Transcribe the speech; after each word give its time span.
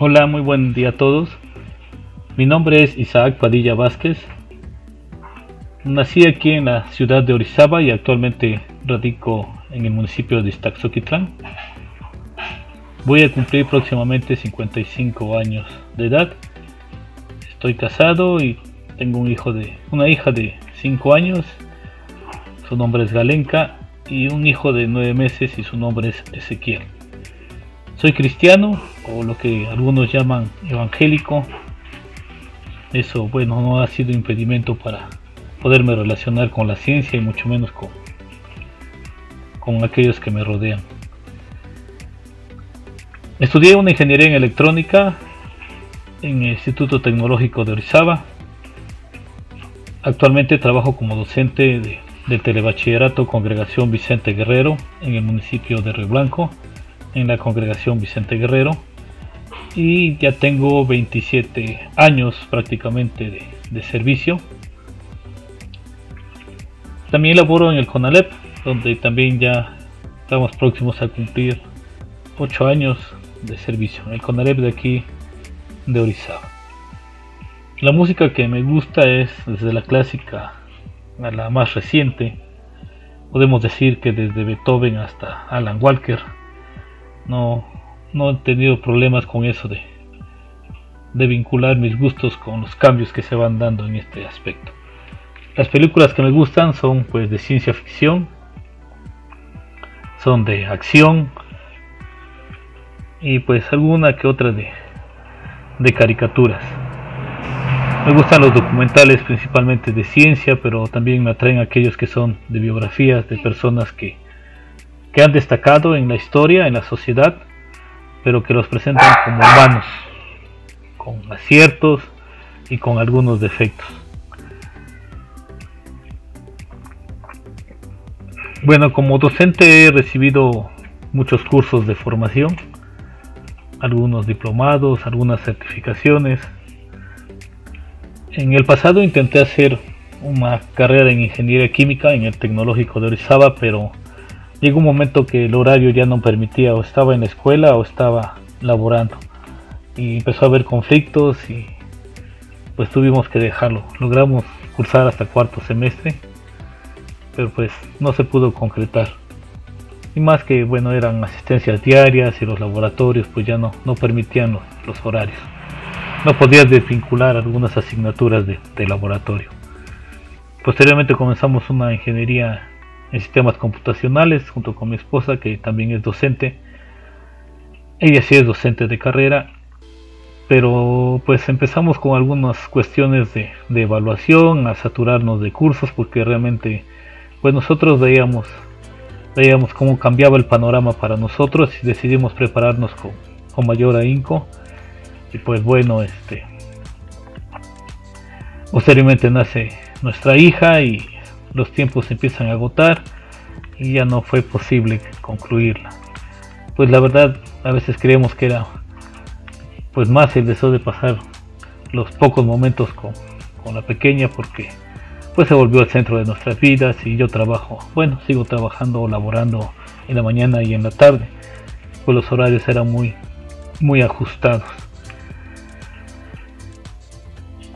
Hola, 0.00 0.28
muy 0.28 0.42
buen 0.42 0.74
día 0.74 0.90
a 0.90 0.92
todos. 0.92 1.28
Mi 2.36 2.46
nombre 2.46 2.84
es 2.84 2.96
Isaac 2.96 3.36
Padilla 3.38 3.74
Vázquez. 3.74 4.24
Nací 5.82 6.24
aquí 6.24 6.52
en 6.52 6.66
la 6.66 6.84
ciudad 6.92 7.24
de 7.24 7.32
Orizaba 7.32 7.82
y 7.82 7.90
actualmente 7.90 8.60
radico 8.86 9.52
en 9.72 9.86
el 9.86 9.90
municipio 9.90 10.40
de 10.40 10.50
Iztaxoquitlán. 10.50 11.30
Voy 13.06 13.24
a 13.24 13.32
cumplir 13.32 13.66
próximamente 13.66 14.36
55 14.36 15.36
años 15.36 15.66
de 15.96 16.06
edad. 16.06 16.32
Estoy 17.50 17.74
casado 17.74 18.38
y 18.38 18.56
tengo 18.98 19.18
un 19.18 19.32
hijo 19.32 19.52
de, 19.52 19.78
una 19.90 20.06
hija 20.08 20.30
de 20.30 20.54
5 20.74 21.12
años. 21.12 21.44
Su 22.68 22.76
nombre 22.76 23.02
es 23.02 23.12
Galenka 23.12 23.78
y 24.08 24.32
un 24.32 24.46
hijo 24.46 24.72
de 24.72 24.86
9 24.86 25.12
meses 25.14 25.58
y 25.58 25.64
su 25.64 25.76
nombre 25.76 26.10
es 26.10 26.22
Ezequiel. 26.32 26.82
Soy 27.96 28.12
cristiano 28.12 28.80
o 29.14 29.22
lo 29.22 29.36
que 29.36 29.66
algunos 29.66 30.12
llaman 30.12 30.50
evangélico. 30.68 31.46
Eso, 32.92 33.28
bueno, 33.28 33.60
no 33.60 33.80
ha 33.80 33.86
sido 33.86 34.12
impedimento 34.12 34.74
para 34.74 35.08
poderme 35.60 35.94
relacionar 35.94 36.50
con 36.50 36.66
la 36.66 36.76
ciencia 36.76 37.18
y 37.18 37.20
mucho 37.20 37.48
menos 37.48 37.70
con, 37.72 37.90
con 39.58 39.84
aquellos 39.84 40.20
que 40.20 40.30
me 40.30 40.44
rodean. 40.44 40.80
Estudié 43.38 43.76
una 43.76 43.90
ingeniería 43.90 44.26
en 44.26 44.34
electrónica 44.34 45.16
en 46.22 46.42
el 46.42 46.48
Instituto 46.50 47.00
Tecnológico 47.00 47.64
de 47.64 47.72
Orizaba. 47.72 48.24
Actualmente 50.02 50.58
trabajo 50.58 50.96
como 50.96 51.14
docente 51.14 51.80
de, 51.80 52.00
del 52.26 52.42
Telebachillerato 52.42 53.26
Congregación 53.26 53.90
Vicente 53.90 54.32
Guerrero 54.32 54.76
en 55.00 55.14
el 55.14 55.22
municipio 55.22 55.80
de 55.80 55.92
Río 55.92 56.08
Blanco, 56.08 56.50
en 57.14 57.26
la 57.26 57.38
Congregación 57.38 58.00
Vicente 58.00 58.36
Guerrero. 58.36 58.72
Y 59.80 60.16
ya 60.16 60.32
tengo 60.32 60.84
27 60.84 61.90
años 61.94 62.34
prácticamente 62.50 63.46
de, 63.70 63.82
servicio 63.84 64.40
también 67.12 67.36
laboro 67.36 67.70
en 67.70 67.78
el 67.78 67.86
CONALEP, 67.86 68.28
donde 68.64 68.96
también 68.96 69.38
ya 69.38 69.76
estamos 70.22 70.56
próximos 70.56 71.00
a 71.00 71.06
cumplir 71.06 71.60
8 72.38 72.66
años 72.66 72.98
de 73.42 73.56
servicio. 73.56 74.02
El 74.10 74.20
CONALEP 74.20 74.58
de 74.58 74.68
aquí 74.68 75.04
de 75.86 76.00
Orizaba. 76.00 76.42
La 77.80 77.92
música 77.92 78.32
que 78.32 78.48
me 78.48 78.62
gusta 78.62 79.02
es 79.02 79.30
desde 79.46 79.72
la 79.72 79.82
clásica 79.82 80.54
a 81.22 81.30
la 81.30 81.50
más 81.50 81.74
reciente. 81.74 82.36
Podemos 83.30 83.62
decir 83.62 84.00
que 84.00 84.10
desde 84.10 84.42
Beethoven 84.42 84.96
hasta 84.96 85.46
Alan 85.48 85.78
Walker. 85.80 86.18
No, 87.26 87.77
no 88.12 88.30
he 88.30 88.34
tenido 88.36 88.80
problemas 88.80 89.26
con 89.26 89.44
eso 89.44 89.68
de, 89.68 89.80
de 91.14 91.26
vincular 91.26 91.76
mis 91.76 91.98
gustos 91.98 92.36
con 92.36 92.62
los 92.62 92.74
cambios 92.76 93.12
que 93.12 93.22
se 93.22 93.34
van 93.34 93.58
dando 93.58 93.86
en 93.86 93.96
este 93.96 94.24
aspecto. 94.26 94.72
Las 95.56 95.68
películas 95.68 96.14
que 96.14 96.22
me 96.22 96.30
gustan 96.30 96.72
son 96.72 97.04
pues 97.04 97.28
de 97.30 97.38
ciencia 97.38 97.74
ficción, 97.74 98.28
son 100.18 100.44
de 100.44 100.66
acción 100.66 101.30
y 103.20 103.40
pues 103.40 103.64
alguna 103.72 104.16
que 104.16 104.26
otra 104.26 104.52
de, 104.52 104.68
de 105.78 105.92
caricaturas. 105.92 106.62
Me 108.06 108.14
gustan 108.14 108.40
los 108.40 108.54
documentales 108.54 109.22
principalmente 109.22 109.92
de 109.92 110.04
ciencia, 110.04 110.60
pero 110.62 110.86
también 110.86 111.22
me 111.22 111.32
atraen 111.32 111.58
aquellos 111.58 111.96
que 111.96 112.06
son 112.06 112.38
de 112.48 112.58
biografías 112.58 113.28
de 113.28 113.36
personas 113.38 113.92
que, 113.92 114.16
que 115.12 115.22
han 115.22 115.32
destacado 115.32 115.94
en 115.96 116.08
la 116.08 116.14
historia, 116.14 116.66
en 116.66 116.74
la 116.74 116.82
sociedad, 116.82 117.36
pero 118.24 118.42
que 118.42 118.54
los 118.54 118.66
presentan 118.68 119.14
como 119.24 119.36
humanos, 119.38 119.84
con 120.96 121.32
aciertos 121.32 122.02
y 122.68 122.78
con 122.78 122.98
algunos 122.98 123.40
defectos. 123.40 123.86
Bueno, 128.62 128.92
como 128.92 129.18
docente 129.18 129.86
he 129.86 129.90
recibido 129.92 130.68
muchos 131.12 131.44
cursos 131.44 131.86
de 131.86 131.94
formación, 131.94 132.56
algunos 133.80 134.26
diplomados, 134.26 135.06
algunas 135.06 135.40
certificaciones. 135.42 136.40
En 138.32 138.52
el 138.52 138.64
pasado 138.64 139.02
intenté 139.02 139.40
hacer 139.40 139.78
una 140.22 140.60
carrera 140.74 141.10
en 141.10 141.20
ingeniería 141.20 141.70
química 141.70 142.12
en 142.12 142.24
el 142.24 142.36
tecnológico 142.36 143.00
de 143.00 143.06
Orizaba, 143.06 143.54
pero 143.54 143.92
llegó 144.60 144.78
un 144.78 144.84
momento 144.84 145.26
que 145.26 145.46
el 145.46 145.54
horario 145.54 145.90
ya 145.90 146.06
no 146.06 146.20
permitía, 146.20 146.74
o 146.74 146.80
estaba 146.80 147.14
en 147.14 147.20
la 147.20 147.26
escuela 147.26 147.74
o 147.76 147.82
estaba 147.82 148.36
laborando. 148.60 149.16
Y 149.96 150.18
empezó 150.18 150.44
a 150.44 150.48
haber 150.48 150.64
conflictos 150.64 151.50
y 151.50 151.66
pues 152.76 152.90
tuvimos 152.90 153.28
que 153.28 153.38
dejarlo. 153.38 153.84
Logramos 153.98 154.44
cursar 154.76 155.08
hasta 155.08 155.26
cuarto 155.26 155.60
semestre 155.60 156.14
pero 157.38 157.50
pues 157.50 157.70
no 158.00 158.12
se 158.12 158.24
pudo 158.24 158.52
concretar. 158.52 159.10
Y 160.16 160.18
más 160.18 160.42
que 160.42 160.64
bueno 160.64 160.90
eran 160.90 161.22
asistencias 161.22 161.80
diarias 161.84 162.42
y 162.42 162.44
los 162.44 162.58
laboratorios 162.58 163.28
pues 163.28 163.46
ya 163.46 163.56
no, 163.56 163.70
no 163.84 163.94
permitían 163.94 164.58
los, 164.84 165.06
horarios. 165.06 165.38
No 166.24 166.36
podías 166.36 166.68
desvincular 166.68 167.36
algunas 167.36 167.76
asignaturas 167.76 168.44
de, 168.44 168.88
laboratorio. 168.88 169.50
Posteriormente 170.64 171.14
comenzamos 171.14 171.70
una 171.70 171.94
ingeniería 171.94 172.68
en 173.12 173.20
sistemas 173.20 173.56
computacionales 173.56 174.48
junto 174.50 174.74
con 174.74 174.90
mi 174.90 174.96
esposa 174.96 175.38
que 175.38 175.56
también 175.56 175.92
es 175.92 176.02
docente. 176.02 176.58
Ella 177.98 178.22
sí 178.22 178.36
es 178.36 178.46
docente 178.46 178.86
de 178.86 178.98
carrera, 178.98 179.50
pero 180.48 181.20
pues 181.26 181.48
empezamos 181.48 181.98
con 181.98 182.16
algunas 182.16 182.68
cuestiones 182.68 183.32
de, 183.34 183.50
de 183.68 183.82
evaluación, 183.82 184.66
a 184.66 184.74
saturarnos 184.74 185.40
de 185.40 185.52
cursos 185.52 185.90
porque 185.92 186.24
realmente 186.24 186.84
pues 187.42 187.54
nosotros 187.54 188.00
veíamos, 188.00 188.46
veíamos 189.36 189.72
cómo 189.74 189.98
cambiaba 189.98 190.36
el 190.36 190.44
panorama 190.44 190.92
para 190.92 191.16
nosotros 191.16 191.70
y 191.82 191.86
decidimos 191.86 192.32
prepararnos 192.32 192.94
con, 192.94 193.12
con 193.54 193.66
mayor 193.66 193.96
ahínco. 193.96 194.46
Y 195.32 195.38
pues 195.38 195.62
bueno, 195.62 196.02
este 196.02 196.44
posteriormente 198.70 199.30
nace 199.30 199.70
nuestra 200.02 200.36
hija 200.36 200.82
y 200.82 201.06
los 201.52 201.70
tiempos 201.72 202.06
se 202.06 202.14
empiezan 202.14 202.48
a 202.48 202.52
agotar 202.52 203.02
y 203.78 203.94
ya 203.94 204.04
no 204.04 204.22
fue 204.22 204.42
posible 204.42 205.00
concluirla. 205.20 205.90
Pues 206.76 206.90
la 206.90 207.00
verdad, 207.00 207.36
a 207.64 207.72
veces 207.72 207.96
creemos 207.98 208.34
que 208.34 208.46
era 208.46 208.66
pues 209.92 210.08
más 210.08 210.36
el 210.36 210.46
deseo 210.46 210.70
de 210.70 210.80
pasar 210.80 211.18
los 211.92 212.10
pocos 212.12 212.44
momentos 212.44 212.92
con, 212.94 213.12
con 213.64 213.74
la 213.74 213.82
pequeña 213.82 214.28
porque 214.28 214.68
pues 215.34 215.48
se 215.48 215.54
volvió 215.54 215.80
el 215.80 215.88
centro 215.88 216.18
de 216.18 216.24
nuestras 216.24 216.58
vidas 216.58 216.96
y 217.04 217.16
yo 217.16 217.28
trabajo, 217.28 217.78
bueno, 217.94 218.20
sigo 218.26 218.44
trabajando 218.44 219.06
laborando 219.06 219.72
en 220.08 220.16
la 220.16 220.22
mañana 220.22 220.62
y 220.62 220.74
en 220.74 220.82
la 220.82 220.90
tarde, 220.90 221.28
pues 222.04 222.16
los 222.16 222.30
horarios 222.32 222.66
eran 222.68 222.90
muy, 222.90 223.14
muy 223.80 224.02
ajustados. 224.02 224.64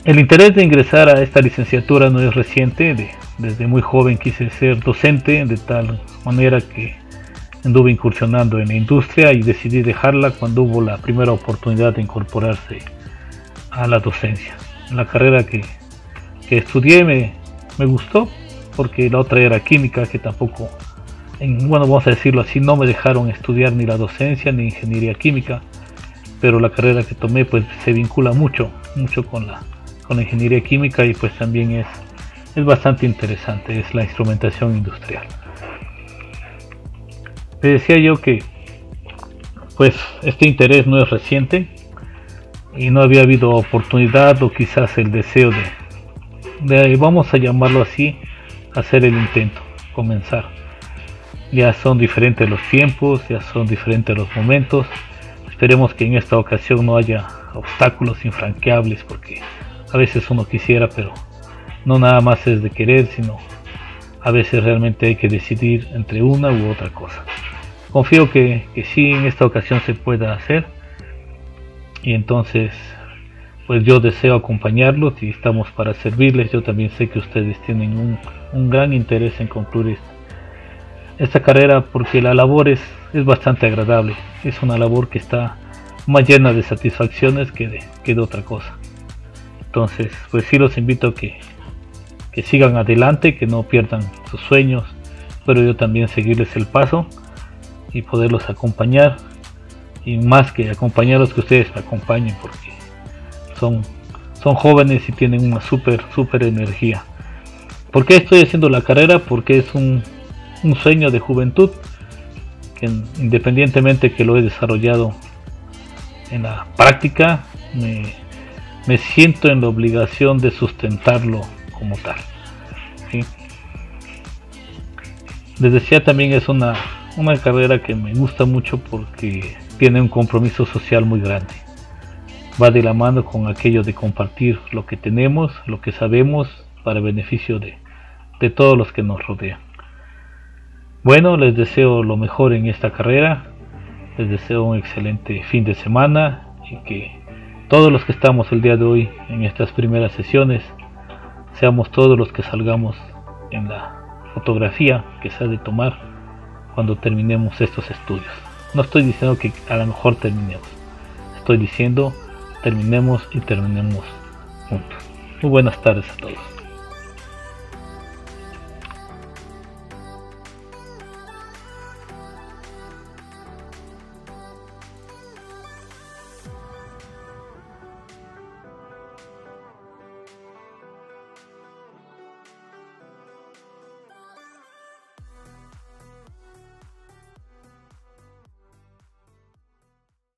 El 0.04 0.18
interés 0.18 0.56
de 0.56 0.64
ingresar 0.64 1.08
a 1.08 1.22
esta 1.22 1.40
licenciatura 1.40 2.10
no 2.10 2.20
es 2.20 2.34
reciente, 2.34 3.14
desde 3.38 3.66
muy 3.66 3.82
joven 3.82 4.18
quise 4.18 4.50
ser 4.50 4.80
docente, 4.80 5.44
de 5.44 5.56
tal 5.56 6.00
manera 6.24 6.60
que 6.60 6.96
anduve 7.64 7.92
incursionando 7.92 8.58
en 8.58 8.68
la 8.68 8.74
industria 8.74 9.32
y 9.32 9.42
decidí 9.42 9.82
dejarla 9.82 10.32
cuando 10.32 10.62
hubo 10.62 10.80
la 10.80 10.98
primera 10.98 11.32
oportunidad 11.32 11.94
de 11.94 12.02
incorporarse 12.02 12.78
a 13.70 13.86
la 13.86 13.98
docencia. 13.98 14.54
La 14.90 15.06
carrera 15.06 15.44
que, 15.44 15.64
que 16.48 16.58
estudié 16.58 17.04
me, 17.04 17.34
me 17.78 17.86
gustó 17.86 18.28
porque 18.76 19.08
la 19.10 19.20
otra 19.20 19.40
era 19.40 19.60
química 19.60 20.06
que 20.06 20.18
tampoco, 20.18 20.68
en, 21.40 21.68
bueno, 21.68 21.86
vamos 21.86 22.06
a 22.06 22.10
decirlo 22.10 22.40
así, 22.40 22.60
no 22.60 22.76
me 22.76 22.86
dejaron 22.86 23.28
estudiar 23.28 23.72
ni 23.72 23.86
la 23.86 23.96
docencia 23.96 24.52
ni 24.52 24.64
ingeniería 24.64 25.14
química, 25.14 25.62
pero 26.40 26.58
la 26.58 26.70
carrera 26.70 27.02
que 27.02 27.14
tomé 27.14 27.44
pues 27.44 27.64
se 27.84 27.92
vincula 27.92 28.32
mucho, 28.32 28.70
mucho 28.96 29.24
con 29.24 29.46
la, 29.46 29.62
con 30.06 30.20
ingeniería 30.20 30.60
química 30.62 31.04
y 31.04 31.14
pues 31.14 31.32
también 31.38 31.72
es, 31.72 31.86
es 32.54 32.64
bastante 32.64 33.06
interesante, 33.06 33.80
es 33.80 33.94
la 33.94 34.04
instrumentación 34.04 34.76
industrial. 34.76 35.24
Te 37.60 37.68
decía 37.68 37.96
yo 37.98 38.16
que 38.16 38.42
pues 39.76 39.94
este 40.22 40.46
interés 40.46 40.86
no 40.86 41.02
es 41.02 41.08
reciente 41.08 41.68
y 42.76 42.90
no 42.90 43.02
había 43.02 43.22
habido 43.22 43.50
oportunidad 43.50 44.42
o 44.42 44.50
quizás 44.50 44.98
el 44.98 45.10
deseo 45.10 45.50
de, 46.60 46.96
vamos 46.96 47.32
a 47.32 47.38
llamarlo 47.38 47.82
así, 47.82 48.18
hacer 48.74 49.04
el 49.04 49.14
intento, 49.14 49.60
comenzar. 49.94 50.46
Ya 51.50 51.72
son 51.72 51.98
diferentes 51.98 52.48
los 52.48 52.60
tiempos, 52.70 53.26
ya 53.28 53.40
son 53.40 53.66
diferentes 53.66 54.16
los 54.16 54.34
momentos. 54.34 54.86
Esperemos 55.48 55.94
que 55.94 56.06
en 56.06 56.16
esta 56.16 56.38
ocasión 56.38 56.84
no 56.86 56.96
haya 56.96 57.26
obstáculos 57.54 58.24
infranqueables 58.24 59.04
porque 59.04 59.40
a 59.92 59.96
veces 59.96 60.30
uno 60.30 60.46
quisiera, 60.46 60.88
pero 60.88 61.12
no 61.84 61.98
nada 61.98 62.20
más 62.20 62.46
es 62.46 62.62
de 62.62 62.70
querer, 62.70 63.06
sino 63.06 63.38
a 64.20 64.30
veces 64.30 64.62
realmente 64.62 65.06
hay 65.06 65.16
que 65.16 65.28
decidir 65.28 65.88
entre 65.94 66.22
una 66.22 66.50
u 66.50 66.70
otra 66.70 66.90
cosa. 66.90 67.24
Confío 67.90 68.30
que, 68.30 68.66
que 68.74 68.84
sí 68.84 69.10
en 69.10 69.26
esta 69.26 69.44
ocasión 69.44 69.80
se 69.80 69.94
pueda 69.94 70.32
hacer 70.32 70.66
y 72.02 72.14
entonces 72.14 72.72
pues 73.66 73.84
yo 73.84 74.00
deseo 74.00 74.34
acompañarlos 74.34 75.22
y 75.22 75.30
estamos 75.30 75.70
para 75.70 75.94
servirles. 75.94 76.50
Yo 76.50 76.62
también 76.62 76.90
sé 76.90 77.08
que 77.08 77.18
ustedes 77.18 77.60
tienen 77.62 77.96
un, 77.98 78.18
un 78.52 78.70
gran 78.70 78.92
interés 78.92 79.40
en 79.40 79.46
concluir 79.46 79.98
esta 81.18 81.40
carrera 81.40 81.82
porque 81.82 82.20
la 82.20 82.34
labor 82.34 82.68
es, 82.68 82.80
es 83.12 83.24
bastante 83.24 83.66
agradable. 83.66 84.14
Es 84.44 84.62
una 84.62 84.78
labor 84.78 85.08
que 85.08 85.18
está 85.18 85.56
más 86.06 86.28
llena 86.28 86.52
de 86.52 86.62
satisfacciones 86.62 87.52
que 87.52 87.68
de, 87.68 87.78
que 88.02 88.14
de 88.14 88.20
otra 88.20 88.42
cosa. 88.42 88.76
Entonces, 89.66 90.12
pues 90.30 90.44
sí 90.44 90.58
los 90.58 90.76
invito 90.76 91.08
a 91.08 91.14
que, 91.14 91.38
que 92.32 92.42
sigan 92.42 92.76
adelante, 92.76 93.36
que 93.36 93.46
no 93.46 93.62
pierdan 93.62 94.02
sus 94.30 94.40
sueños, 94.40 94.84
pero 95.44 95.62
yo 95.62 95.76
también 95.76 96.08
seguirles 96.08 96.56
el 96.56 96.66
paso 96.66 97.06
y 97.92 98.02
poderlos 98.02 98.48
acompañar 98.48 99.16
y 100.04 100.16
más 100.16 100.50
que 100.52 100.70
acompañarlos 100.70 101.32
que 101.34 101.40
ustedes 101.40 101.74
me 101.74 101.82
acompañen 101.82 102.34
porque 102.40 102.72
son, 103.60 103.82
son 104.42 104.54
jóvenes 104.54 105.08
y 105.08 105.12
tienen 105.12 105.44
una 105.44 105.60
super 105.60 106.02
super 106.14 106.42
energía. 106.42 107.04
¿Por 107.90 108.06
qué 108.06 108.16
estoy 108.16 108.42
haciendo 108.42 108.70
la 108.70 108.80
carrera? 108.80 109.18
Porque 109.18 109.58
es 109.58 109.74
un, 109.74 110.02
un 110.64 110.74
sueño 110.74 111.10
de 111.10 111.18
juventud 111.18 111.70
que 112.80 112.86
independientemente 113.18 114.12
que 114.12 114.24
lo 114.24 114.38
he 114.38 114.42
desarrollado 114.42 115.14
en 116.30 116.44
la 116.44 116.66
práctica, 116.76 117.44
me, 117.74 118.14
me 118.86 118.96
siento 118.96 119.48
en 119.52 119.60
la 119.60 119.68
obligación 119.68 120.38
de 120.38 120.50
sustentarlo 120.50 121.42
como 121.82 121.96
tal. 121.96 122.14
Les 125.60 125.72
decía 125.72 126.04
también 126.04 126.32
es 126.32 126.48
una, 126.48 126.74
una 127.16 127.36
carrera 127.36 127.82
que 127.82 127.96
me 127.96 128.14
gusta 128.14 128.44
mucho 128.44 128.78
porque 128.78 129.56
tiene 129.78 130.00
un 130.00 130.08
compromiso 130.08 130.64
social 130.64 131.04
muy 131.04 131.20
grande. 131.20 131.54
Va 132.62 132.70
de 132.70 132.82
la 132.82 132.94
mano 132.94 133.24
con 133.24 133.48
aquello 133.48 133.82
de 133.82 133.94
compartir 133.94 134.60
lo 134.70 134.86
que 134.86 134.96
tenemos, 134.96 135.52
lo 135.66 135.80
que 135.80 135.90
sabemos, 135.90 136.48
para 136.84 137.00
beneficio 137.00 137.58
de, 137.58 137.78
de 138.40 138.50
todos 138.50 138.78
los 138.78 138.92
que 138.92 139.02
nos 139.02 139.24
rodean. 139.26 139.58
Bueno, 141.02 141.36
les 141.36 141.56
deseo 141.56 142.04
lo 142.04 142.16
mejor 142.16 142.52
en 142.52 142.66
esta 142.66 142.92
carrera, 142.92 143.46
les 144.18 144.28
deseo 144.28 144.62
un 144.62 144.78
excelente 144.78 145.42
fin 145.50 145.64
de 145.64 145.74
semana 145.74 146.48
y 146.70 146.76
que 146.84 147.10
todos 147.68 147.90
los 147.90 148.04
que 148.04 148.12
estamos 148.12 148.52
el 148.52 148.62
día 148.62 148.76
de 148.76 148.84
hoy 148.84 149.08
en 149.28 149.42
estas 149.42 149.72
primeras 149.72 150.12
sesiones 150.12 150.62
seamos 151.54 151.90
todos 151.90 152.18
los 152.18 152.32
que 152.32 152.42
salgamos 152.42 152.96
en 153.50 153.68
la 153.68 154.02
fotografía 154.34 155.04
que 155.22 155.30
se 155.30 155.44
ha 155.44 155.46
de 155.46 155.58
tomar 155.58 155.98
cuando 156.74 156.96
terminemos 156.96 157.60
estos 157.60 157.90
estudios. 157.90 158.32
No 158.74 158.82
estoy 158.82 159.02
diciendo 159.02 159.38
que 159.38 159.52
a 159.68 159.76
lo 159.76 159.86
mejor 159.86 160.16
terminemos, 160.16 160.66
estoy 161.36 161.58
diciendo 161.58 162.12
terminemos 162.62 163.28
y 163.32 163.40
terminemos 163.40 164.04
juntos. 164.68 164.98
Muy 165.42 165.50
buenas 165.50 165.80
tardes 165.82 166.08
a 166.10 166.16
todos. 166.16 166.51